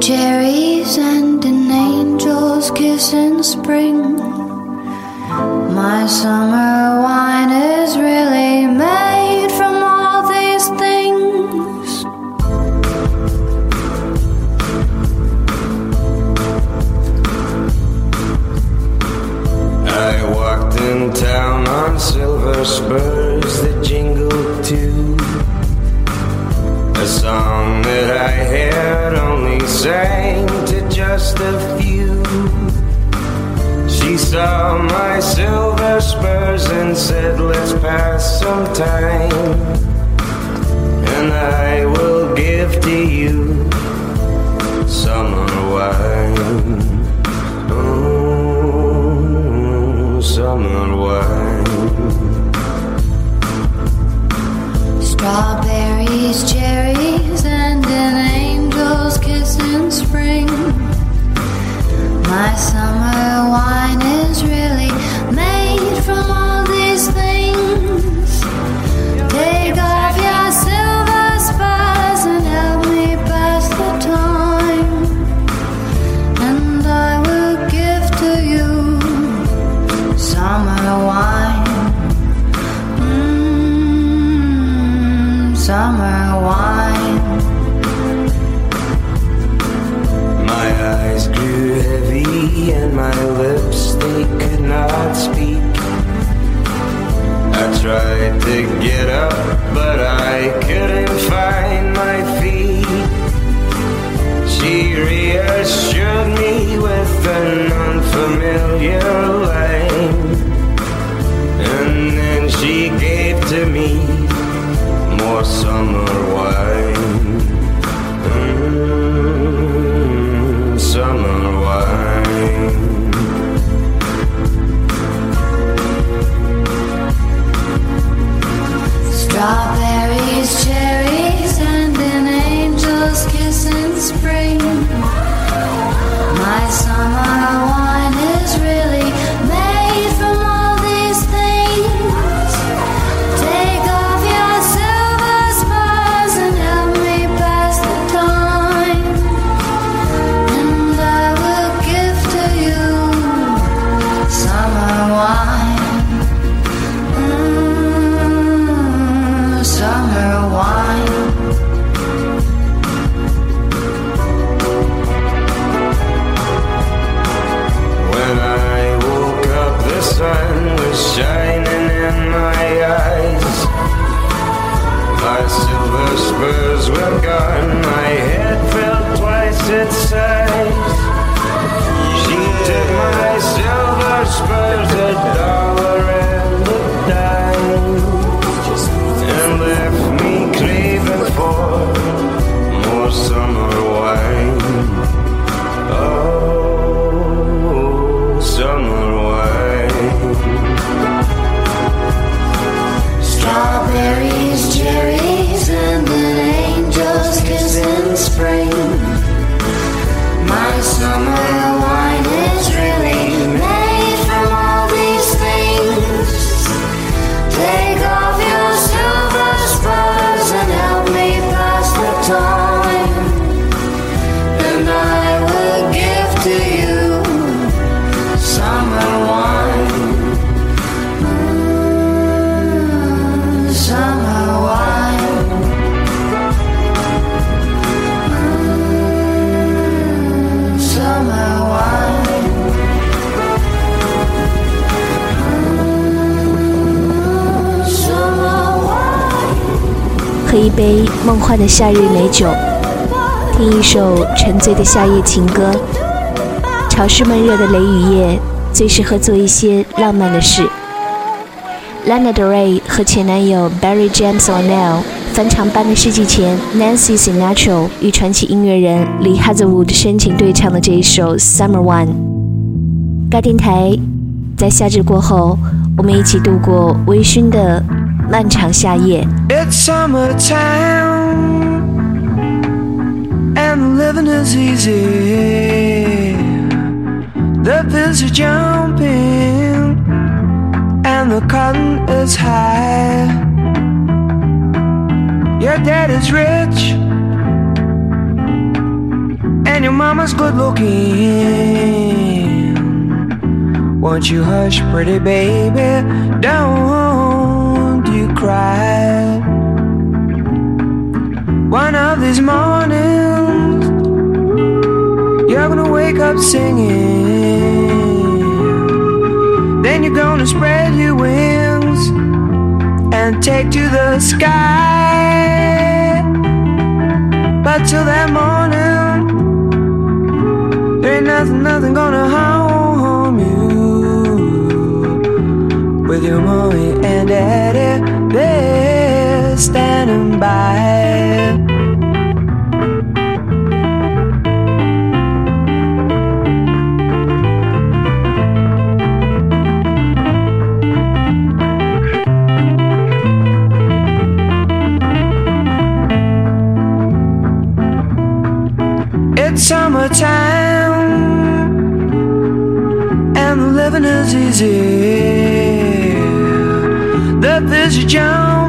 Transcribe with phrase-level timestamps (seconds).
[0.00, 4.16] cherries and an angel's kiss in spring.
[5.74, 6.69] My summer
[29.80, 32.22] sang to just a few.
[33.88, 39.32] She saw my silver spurs and said, Let's pass some time.
[41.16, 41.59] And I
[176.92, 177.79] well gone.
[250.50, 252.48] 喝一杯梦幻的夏日美酒，
[253.56, 255.70] 听一首沉醉的夏夜情歌。
[256.88, 258.40] 潮湿闷热的雷雨夜，
[258.72, 260.68] 最适合做一些浪漫的事。
[262.04, 265.02] Lana Del Rey 和前男友 Barry James O'Neill
[265.34, 272.06] 翻唱《半个世纪前 Nancy Sinatra 与传奇音乐人 Lee Hazlewood 深情对唱的这一首《Summer One》。
[273.30, 273.96] 该电台
[274.56, 275.56] 在夏至过后，
[275.96, 277.80] 我们一起度过微醺的
[278.29, 279.25] 漫长夏夜。
[279.49, 280.55] It's summertime
[283.55, 286.35] and living is easy.
[287.63, 290.03] The bills are jumping
[291.05, 293.27] and the cotton is high.
[295.59, 296.93] Your dad is rich
[299.67, 300.85] and and your mama's good looking.
[303.99, 306.07] Won't you hush, pretty baby?
[306.39, 307.38] Don't
[308.40, 309.38] cry.
[311.68, 313.84] One of these mornings,
[315.50, 317.90] you're gonna wake up singing.
[319.82, 322.08] Then you're gonna spread your wings
[323.14, 326.22] and take to the sky.
[327.62, 329.18] But till that morning,
[331.02, 333.50] there ain't nothing, nothing gonna harm you.
[336.08, 337.30] With your mommy and
[339.60, 341.20] standing by.
[359.36, 360.96] It's summertime
[363.36, 365.20] and the living is easy.
[367.40, 368.59] The fish are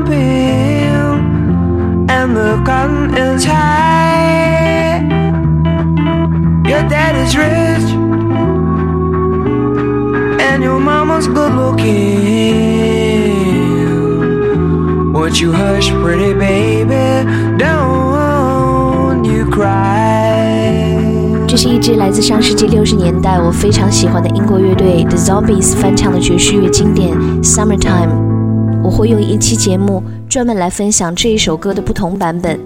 [2.31, 5.00] jumping and the cotton is high.
[6.69, 7.94] Your daddy's rich
[10.41, 11.93] and your mama's good looking.
[15.12, 17.25] Won't you hush, pretty baby?
[17.58, 19.97] Don't you cry.
[21.49, 28.30] 这是一支来自上世纪六十年代我非常喜欢的英国乐队 The Zombies 翻唱的爵士乐经典《Summertime》。
[28.92, 32.60] 会用一期节目专门来分享这一首歌的不同版本。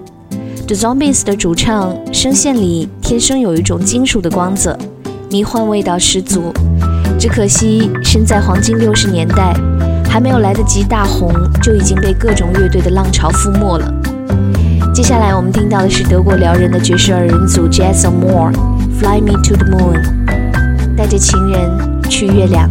[0.66, 4.76] The Zombies 的主唱声线里天生有一种金属的光泽，
[5.30, 6.52] 迷幻味道十足。
[7.18, 9.54] 只可惜身在黄金六十年代，
[10.08, 11.32] 还没有来得及大红，
[11.62, 13.94] 就已经被各种乐队的浪潮覆没了。
[14.92, 18.50] 接下来我们听到的是德国撩人的爵士二人组 Jazz on More，
[18.98, 20.02] 《Fly Me to the Moon》，
[20.96, 21.70] 带着情人
[22.08, 22.68] 去月亮。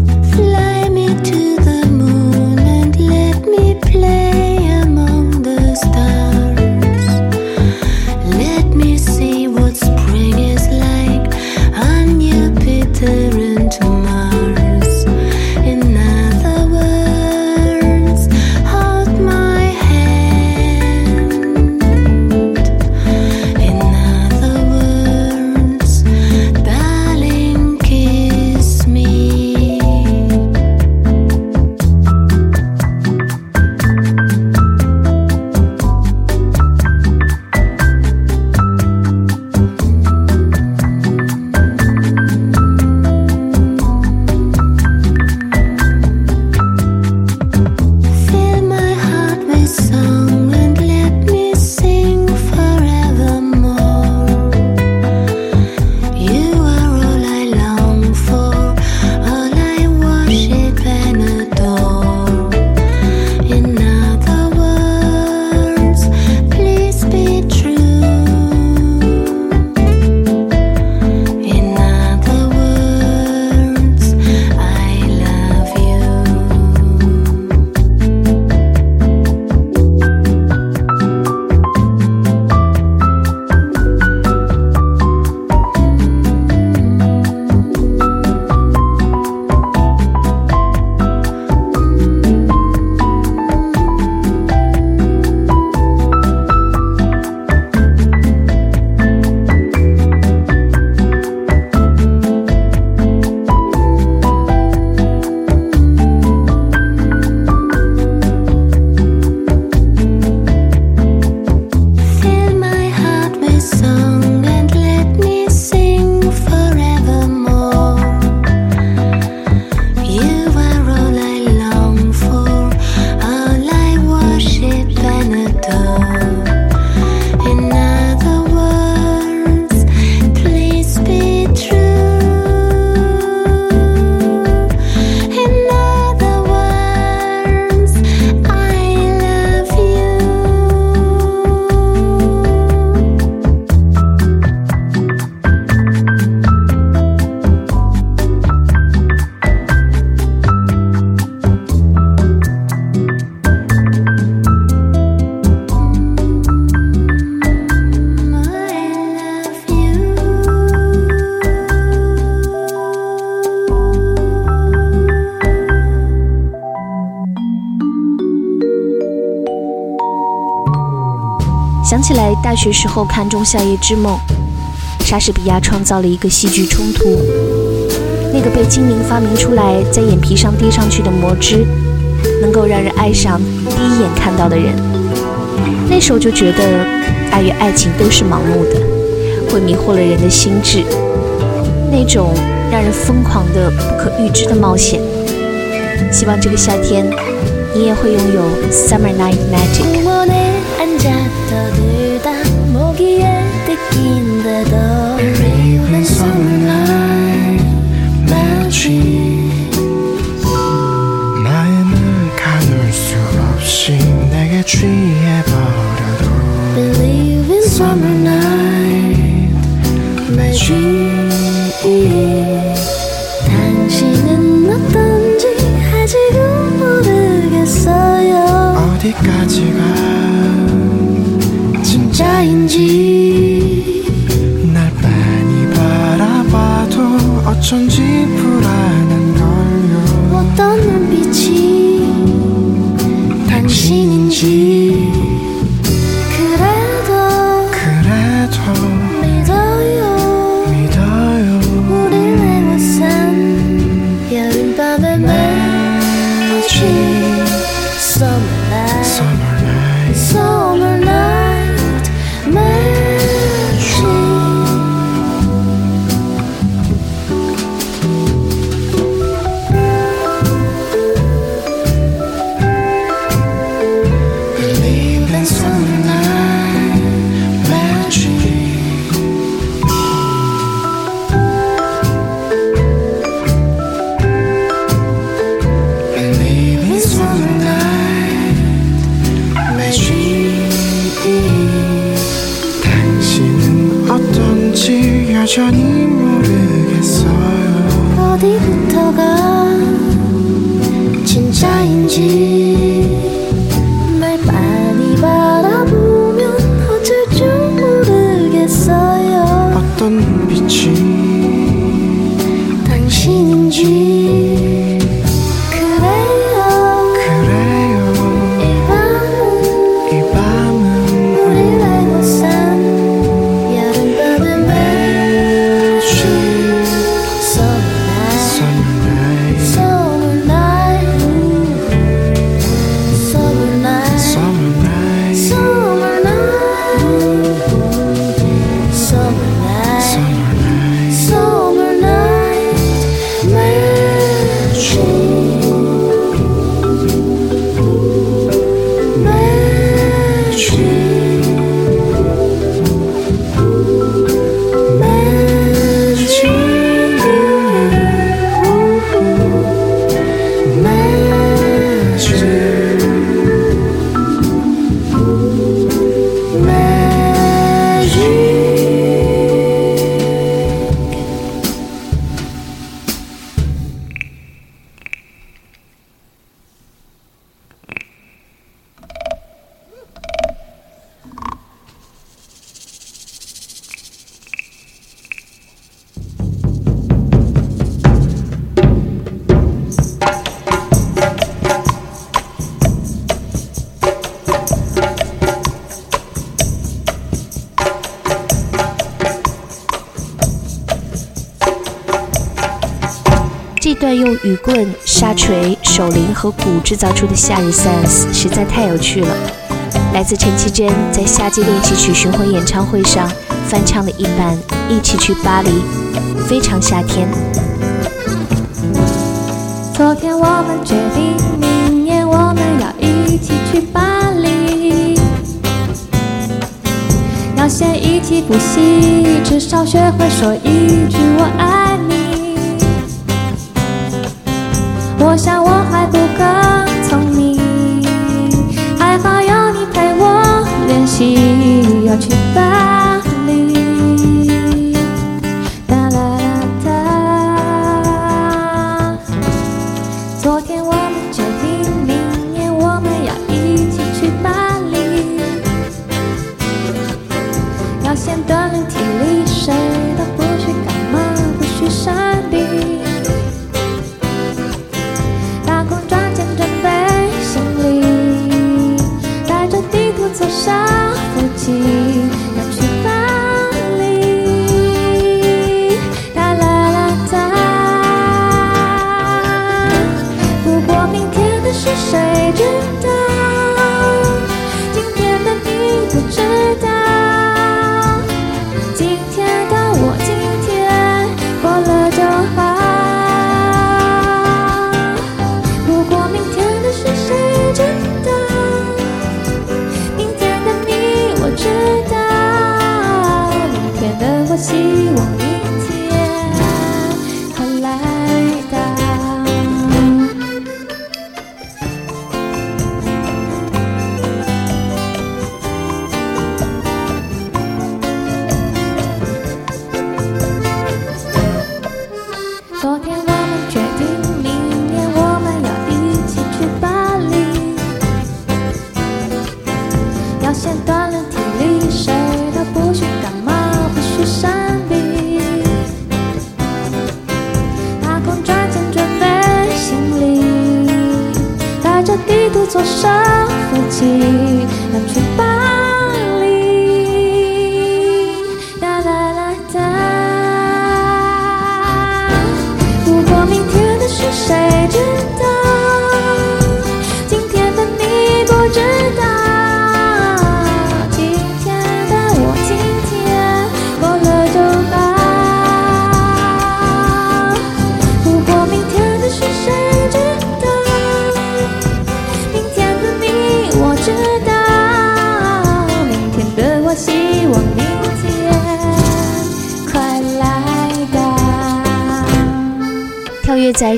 [172.43, 174.17] 大学时候看《仲夏夜之梦》，
[175.05, 177.19] 莎士比亚创造了一个戏剧冲突，
[178.31, 181.65] 那个被精灵发明出来，在眼皮上滴上去的魔汁，
[182.41, 184.73] 能够让人爱上第一眼看到的人。
[185.89, 186.85] 那时候就觉得，
[187.31, 188.81] 爱与爱情都是盲目的，
[189.51, 190.83] 会迷惑了人的心智，
[191.91, 192.33] 那种
[192.71, 195.01] 让人疯狂的、不可预知的冒险。
[196.11, 197.05] 希望这个夏天，
[197.73, 200.54] 你也会拥有 Summer Night Magic。
[200.85, 202.31] 공원에 앉아도 들다
[202.71, 204.75] 모기에 뜯긴데도
[404.05, 409.35] 段用雨棍、沙锤、手铃和鼓制造出的夏日 sense 实在太有趣了。
[410.13, 413.27] 来自陈绮贞在夏季练习曲巡回演唱会上
[413.67, 414.55] 翻唱的一版
[414.95, 415.69] 《一起去巴黎》，
[416.47, 417.27] 非常夏天。
[419.91, 425.19] 昨天我们决定，明年我们要一起去巴黎，
[427.57, 431.84] 要先一起补习，至少学会说一句我爱
[435.27, 436.43] 我想我还不够
[437.09, 437.59] 聪明，
[438.97, 443.19] 还好有你陪我练习，要去吧。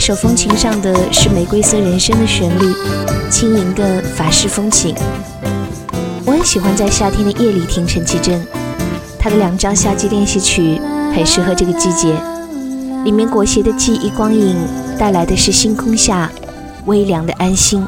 [0.08, 2.74] 手风琴上的是玫瑰色人生的旋律，
[3.30, 4.96] 轻盈的法式风情。
[6.26, 8.42] 我很喜欢在夏天的夜里听陈绮贞，
[9.20, 10.80] 她的两张夏季练习曲
[11.14, 12.16] 很适合这个季节，
[13.04, 14.56] 里面裹挟的记忆光影
[14.98, 16.32] 带来的是星空下
[16.86, 17.86] 微凉的安心。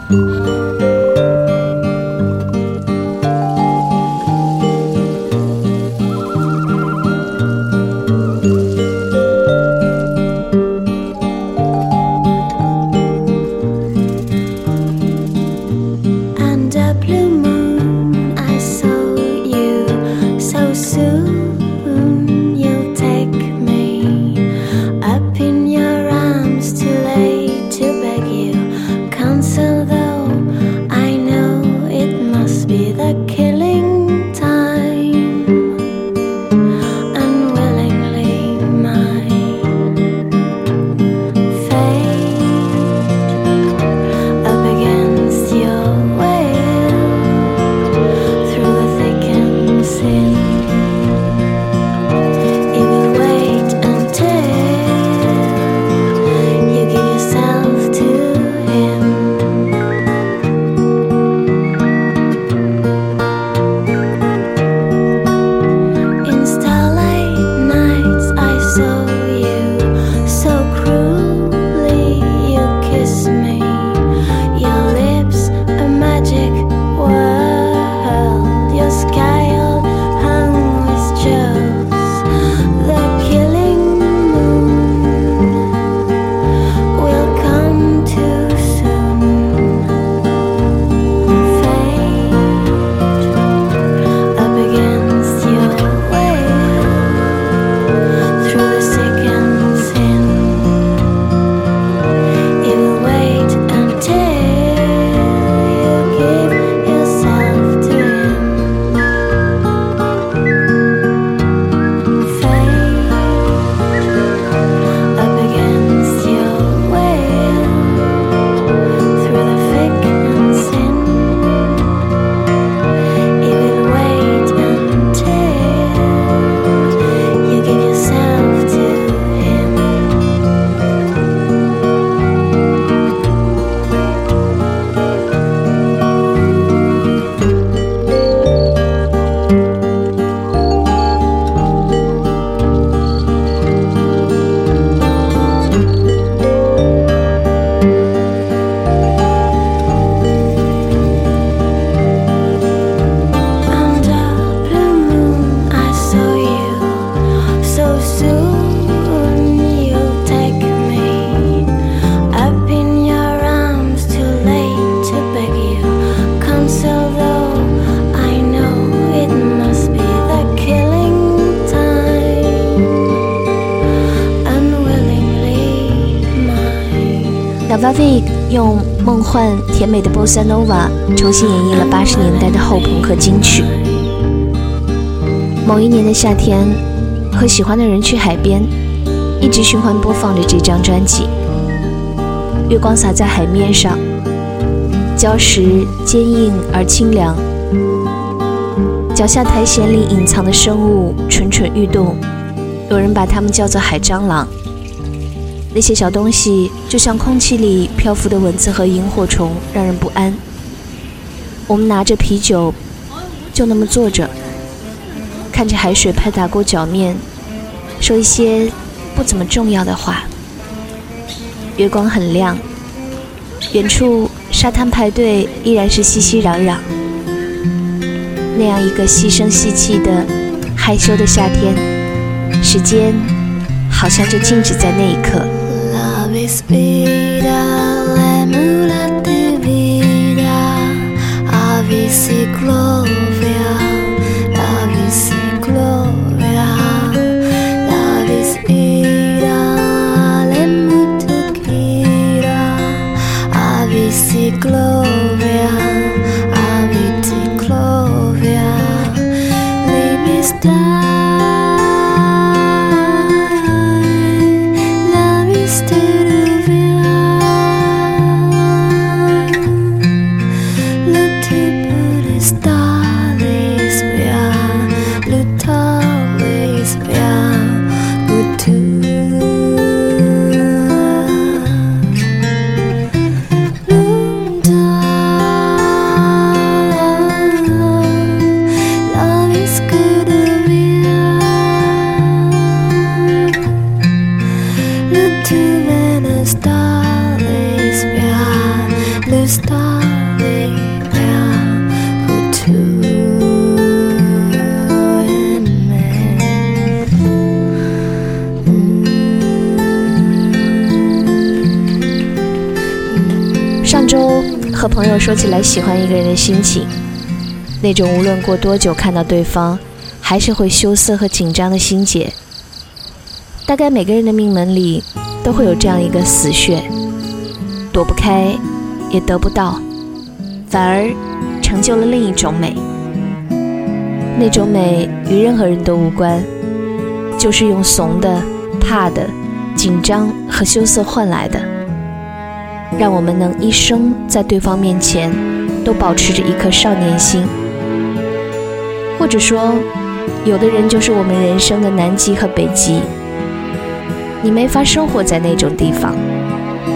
[179.29, 183.63] 用梦幻甜美的 bossa nova 重新演绎了八十年代的后朋克金曲。
[185.67, 186.65] 某一年的夏天，
[187.31, 188.63] 和喜欢的人去海边，
[189.39, 191.27] 一直循环播放着这张专辑。
[192.69, 193.97] 月光洒在海面上，
[195.15, 197.35] 礁石坚硬而清凉，
[199.13, 202.15] 脚下苔藓里隐藏的生物蠢蠢欲动，
[202.89, 204.47] 有人把它们叫做海蟑螂。
[205.71, 210.35] 那些小东西就像空气里漂浮的蚊子和萤火虫，让人不安。
[211.67, 212.73] 我们拿着啤酒，
[213.53, 214.27] 就那么坐着，
[215.51, 217.15] 看着海水拍打过脚面，
[218.01, 218.71] 说一些
[219.15, 220.23] 不怎么重要的话。
[221.77, 222.57] 月光很亮，
[223.73, 226.77] 远处沙滩排队依然是熙熙攘攘。
[228.57, 230.25] 那样一个细声细气的、
[230.75, 231.75] 害羞的夏天，
[232.63, 233.13] 时间
[233.89, 235.45] 好像就静止在那一刻。
[236.49, 237.61] respira,
[238.15, 240.57] lémula de vida,
[241.77, 243.38] ave ciclova.
[314.09, 314.43] 周
[314.73, 316.83] 和朋友说起来喜欢一个人的心情，
[317.79, 319.77] 那种无论过多久看到对方，
[320.19, 322.33] 还是会羞涩和紧张的心结。
[323.67, 325.03] 大概每个人的命门里
[325.43, 326.81] 都会有这样一个死穴，
[327.93, 328.57] 躲不开，
[329.11, 329.79] 也得不到，
[330.67, 331.07] 反而
[331.61, 332.75] 成就了另一种美。
[334.39, 336.43] 那种美与任何人都无关，
[337.37, 338.41] 就是用怂的、
[338.81, 339.29] 怕的、
[339.75, 341.61] 紧张和羞涩换来的。
[342.97, 345.31] 让我们能一生在对方面前
[345.85, 347.45] 都保持着一颗少年心，
[349.17, 349.73] 或者说，
[350.45, 353.01] 有的人就是我们人生的南极和北极。
[354.41, 356.15] 你没法生活在那种地方，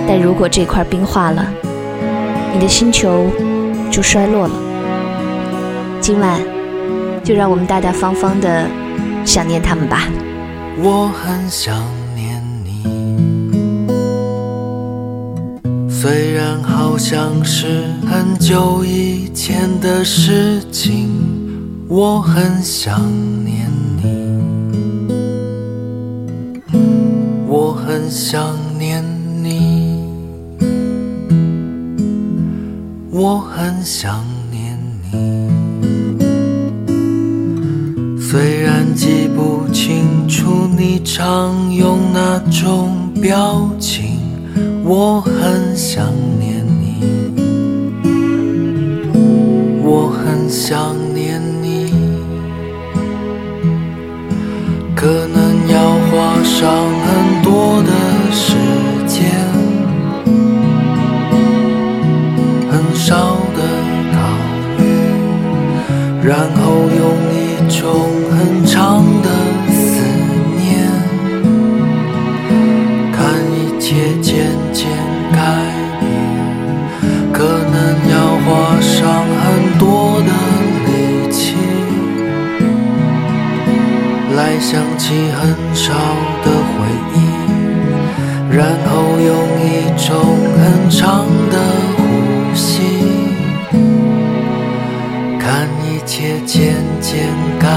[0.07, 1.45] 但如果这块冰化了，
[2.53, 3.27] 你的星球
[3.91, 4.53] 就衰落了。
[5.99, 6.39] 今晚，
[7.23, 8.65] 就让我们大大方方的
[9.23, 10.07] 想念他们吧。
[10.81, 11.85] 我很想
[16.03, 21.07] 虽然好像是很久以前的事情，
[21.87, 22.99] 我很想
[23.45, 24.03] 念你，
[27.47, 29.01] 我很想念
[29.41, 30.03] 你，
[33.09, 34.77] 我很想念
[35.09, 35.47] 你。
[38.19, 44.12] 虽然记不清楚你常用哪种表情，
[44.85, 46.99] 我很想念你，
[49.81, 51.89] 我很想念你，
[54.93, 55.79] 可能要
[56.11, 56.69] 花上
[56.99, 57.91] 很多的
[58.33, 58.57] 时
[59.07, 59.23] 间，
[62.69, 63.59] 很少的
[64.11, 64.17] 考
[64.77, 64.83] 虑，
[66.21, 66.61] 然后
[66.99, 67.01] 用
[84.65, 85.93] 想起很长
[86.41, 87.17] 的回忆，
[88.49, 90.09] 然后用一种
[90.57, 91.55] 很长的
[91.97, 91.99] 呼
[92.55, 92.63] 吸。
[95.37, 97.27] 看一切渐渐
[97.59, 97.67] 改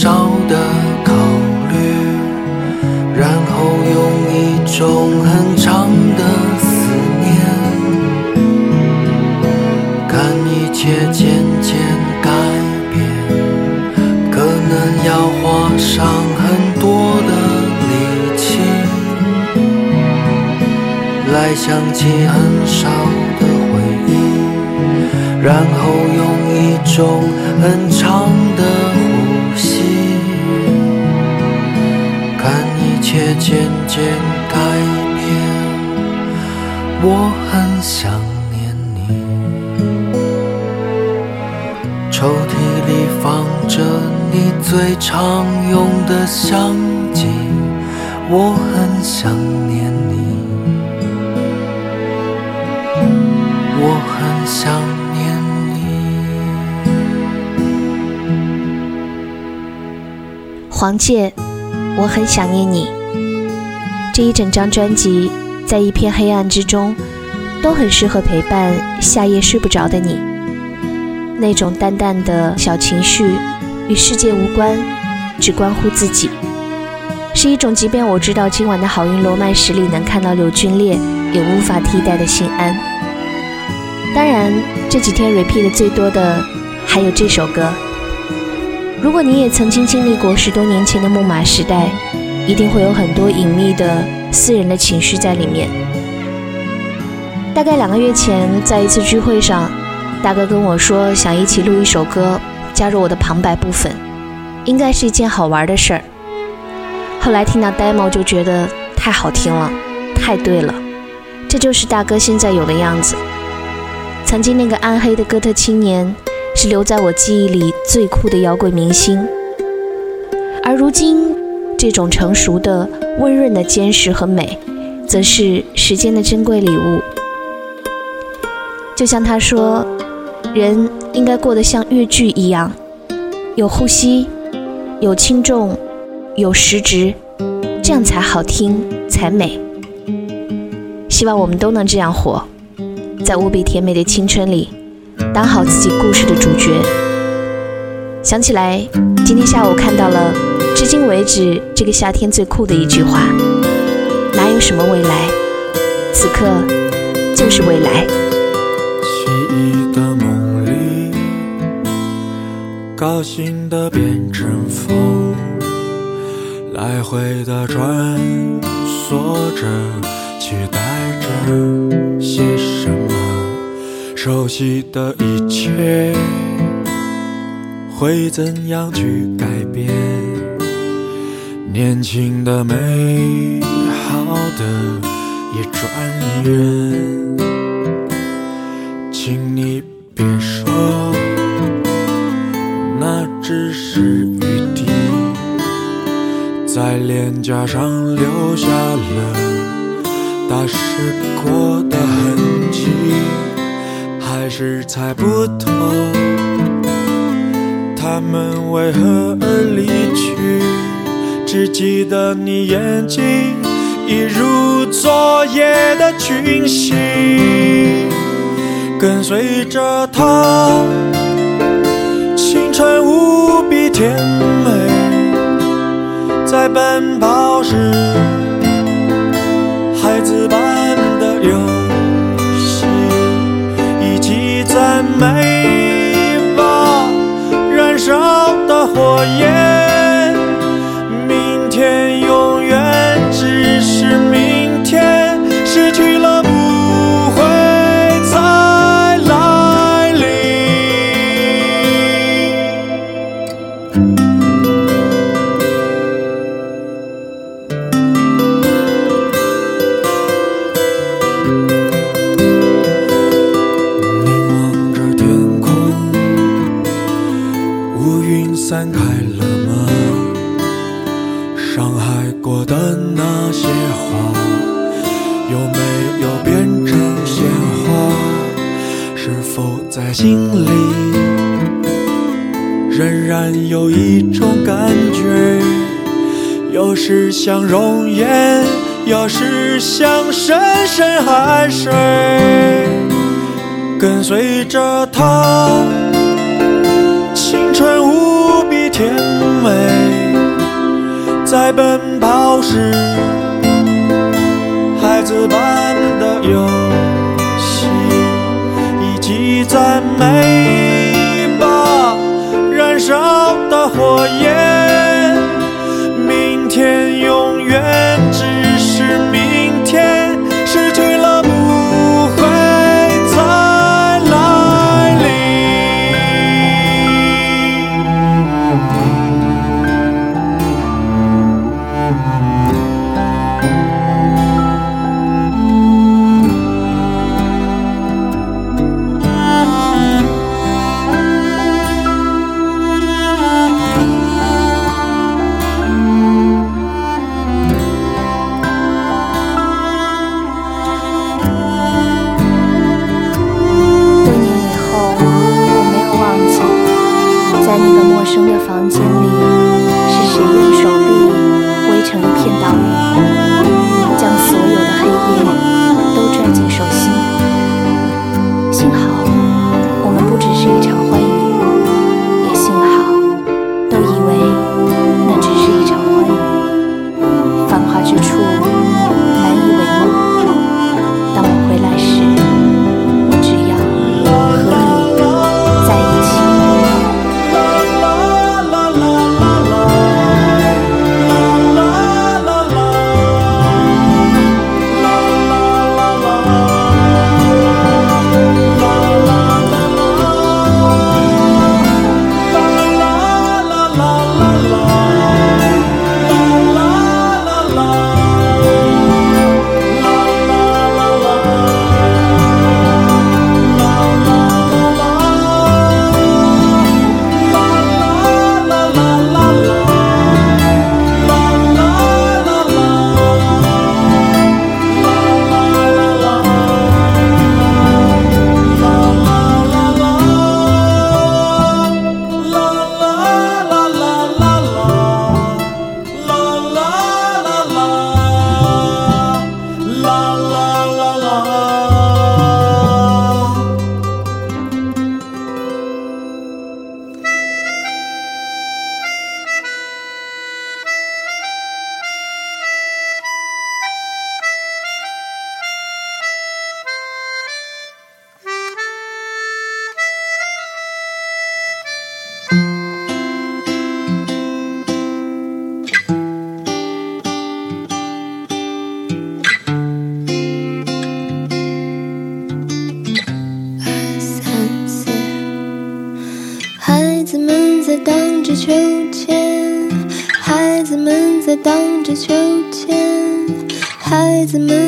[0.00, 0.54] 少的
[1.02, 1.12] 考
[1.72, 1.74] 虑，
[3.18, 3.50] 然后
[3.94, 3.98] 用
[4.32, 4.78] 一种
[5.24, 6.22] 很长的
[6.56, 6.66] 思
[7.20, 7.26] 念，
[10.06, 10.14] 看
[10.46, 10.78] 一切
[11.12, 11.26] 渐
[11.60, 11.74] 渐
[12.22, 12.30] 改
[12.94, 12.96] 变，
[14.30, 14.72] 可能
[15.04, 15.10] 要
[15.42, 16.06] 花上
[16.38, 16.46] 很
[16.80, 16.86] 多
[17.26, 17.30] 的
[17.88, 17.90] 力
[18.36, 18.46] 气。
[21.32, 22.88] 来想起很少
[23.40, 23.74] 的回
[24.06, 24.10] 忆，
[25.42, 25.76] 然后
[26.14, 26.22] 用
[26.54, 26.56] 一
[26.94, 26.96] 种
[27.60, 28.27] 很长
[33.10, 34.04] 切渐渐
[34.50, 34.54] 改
[35.14, 35.24] 变。
[37.00, 38.12] 我很想
[38.52, 38.60] 念
[38.94, 39.00] 你，
[42.10, 42.52] 抽屉
[42.86, 42.90] 里
[43.22, 43.26] 放
[43.66, 43.80] 着
[44.30, 46.76] 你最常用的相
[47.14, 47.24] 机，
[48.28, 49.32] 我很想
[49.66, 50.12] 念你。
[53.80, 54.16] 我很
[54.46, 54.70] 想
[55.14, 55.18] 念
[55.72, 55.80] 你。
[60.68, 61.32] 黄玠，
[61.96, 62.97] 我很想念你。
[64.18, 65.30] 这一整张专辑，
[65.64, 66.92] 在一片黑暗之中，
[67.62, 70.18] 都很适合陪伴夏夜睡不着的你。
[71.38, 73.30] 那种淡淡的小情绪，
[73.86, 74.76] 与世界无关，
[75.38, 76.28] 只关乎自己，
[77.32, 80.98] 是一种即便我知道今晚的好运罗曼史里能看到柳俊烈，
[81.32, 82.76] 也无法替代的心安。
[84.16, 84.52] 当然，
[84.90, 86.44] 这几天 repeat 的最多的
[86.84, 87.72] 还有这首歌。
[89.00, 91.88] 如果你也曾经经历过十多年前的木马时代，
[92.48, 95.68] 一定会有很多隐秘的私人的情绪在里面。
[97.54, 99.70] 大概两个月前，在一次聚会上，
[100.22, 102.40] 大哥跟我说想一起录一首歌，
[102.72, 103.92] 加入我的旁白部分，
[104.64, 106.02] 应该是一件好玩的事儿。
[107.20, 109.70] 后来听到 demo 就觉得太好听了，
[110.14, 110.74] 太对了，
[111.50, 113.14] 这就是大哥现在有的样子。
[114.24, 116.14] 曾经那个暗黑的哥特青年，
[116.56, 119.22] 是留在我记忆里最酷的摇滚明星。
[120.64, 121.34] 而如今，
[121.78, 122.88] 这种成熟的、
[123.20, 124.58] 温润的坚实和美，
[125.06, 127.00] 则是时间的珍贵礼物。
[128.96, 129.86] 就像他说，
[130.52, 132.72] 人应该过得像越剧一样，
[133.54, 134.26] 有呼吸，
[135.00, 135.78] 有轻重，
[136.34, 137.14] 有时值，
[137.80, 139.60] 这样才好听，才美。
[141.08, 142.42] 希望我们都能这样活。
[143.24, 144.68] 在无比甜美的青春里，
[145.32, 146.72] 当好自己故事的主角。
[148.20, 148.84] 想起来，
[149.24, 150.34] 今天下午看到了，
[150.78, 153.18] 至今为止这个夏天最酷的一句话：
[154.32, 155.28] 哪有什么未来，
[156.12, 156.46] 此刻
[157.34, 158.06] 就是未来。
[159.02, 161.12] 记忆的梦里，
[162.96, 165.34] 高兴的变成风，
[166.72, 168.16] 来回的穿
[168.86, 169.66] 梭着，
[170.38, 170.78] 期待
[171.20, 174.14] 着些什么。
[174.14, 176.14] 熟悉的一切
[177.98, 180.37] 会怎样去改变？
[181.78, 182.74] 年轻的、美
[183.62, 184.24] 好
[184.58, 184.64] 的
[185.54, 185.80] 一转
[186.44, 186.50] 眼，
[189.12, 189.80] 请你
[190.12, 190.66] 别说，
[192.98, 194.40] 那只是雨
[194.74, 194.86] 滴，
[196.66, 199.36] 在脸颊上留下了
[200.50, 200.76] 打湿
[201.44, 202.36] 过的痕
[202.72, 202.88] 迹。
[204.18, 205.70] 还是猜不透，
[207.94, 209.86] 他们为何而离
[210.16, 210.87] 去？
[211.50, 213.24] 只记得你眼睛
[214.06, 216.94] 一如昨夜的群星，
[219.00, 220.84] 跟随着他，
[222.36, 224.14] 青春无比甜
[224.62, 224.70] 美，
[226.44, 227.74] 在奔跑时，
[230.02, 230.58] 孩子般
[231.18, 231.58] 的游
[232.58, 232.84] 戏。
[234.02, 237.08] 一起赞美吧，
[237.74, 239.87] 燃烧的火焰。
[287.48, 288.62] 像容颜，
[289.06, 291.90] 要是像深深海水，
[293.98, 295.70] 跟随着它，
[297.32, 299.14] 青春无比甜
[299.64, 299.70] 美，
[301.46, 302.92] 在奔跑时，
[305.00, 306.68] 孩子般的游
[307.58, 307.86] 戏，
[309.00, 310.77] 以及赞美。
[482.18, 482.34] 秋
[482.72, 483.46] 千
[483.96, 484.87] 孩子们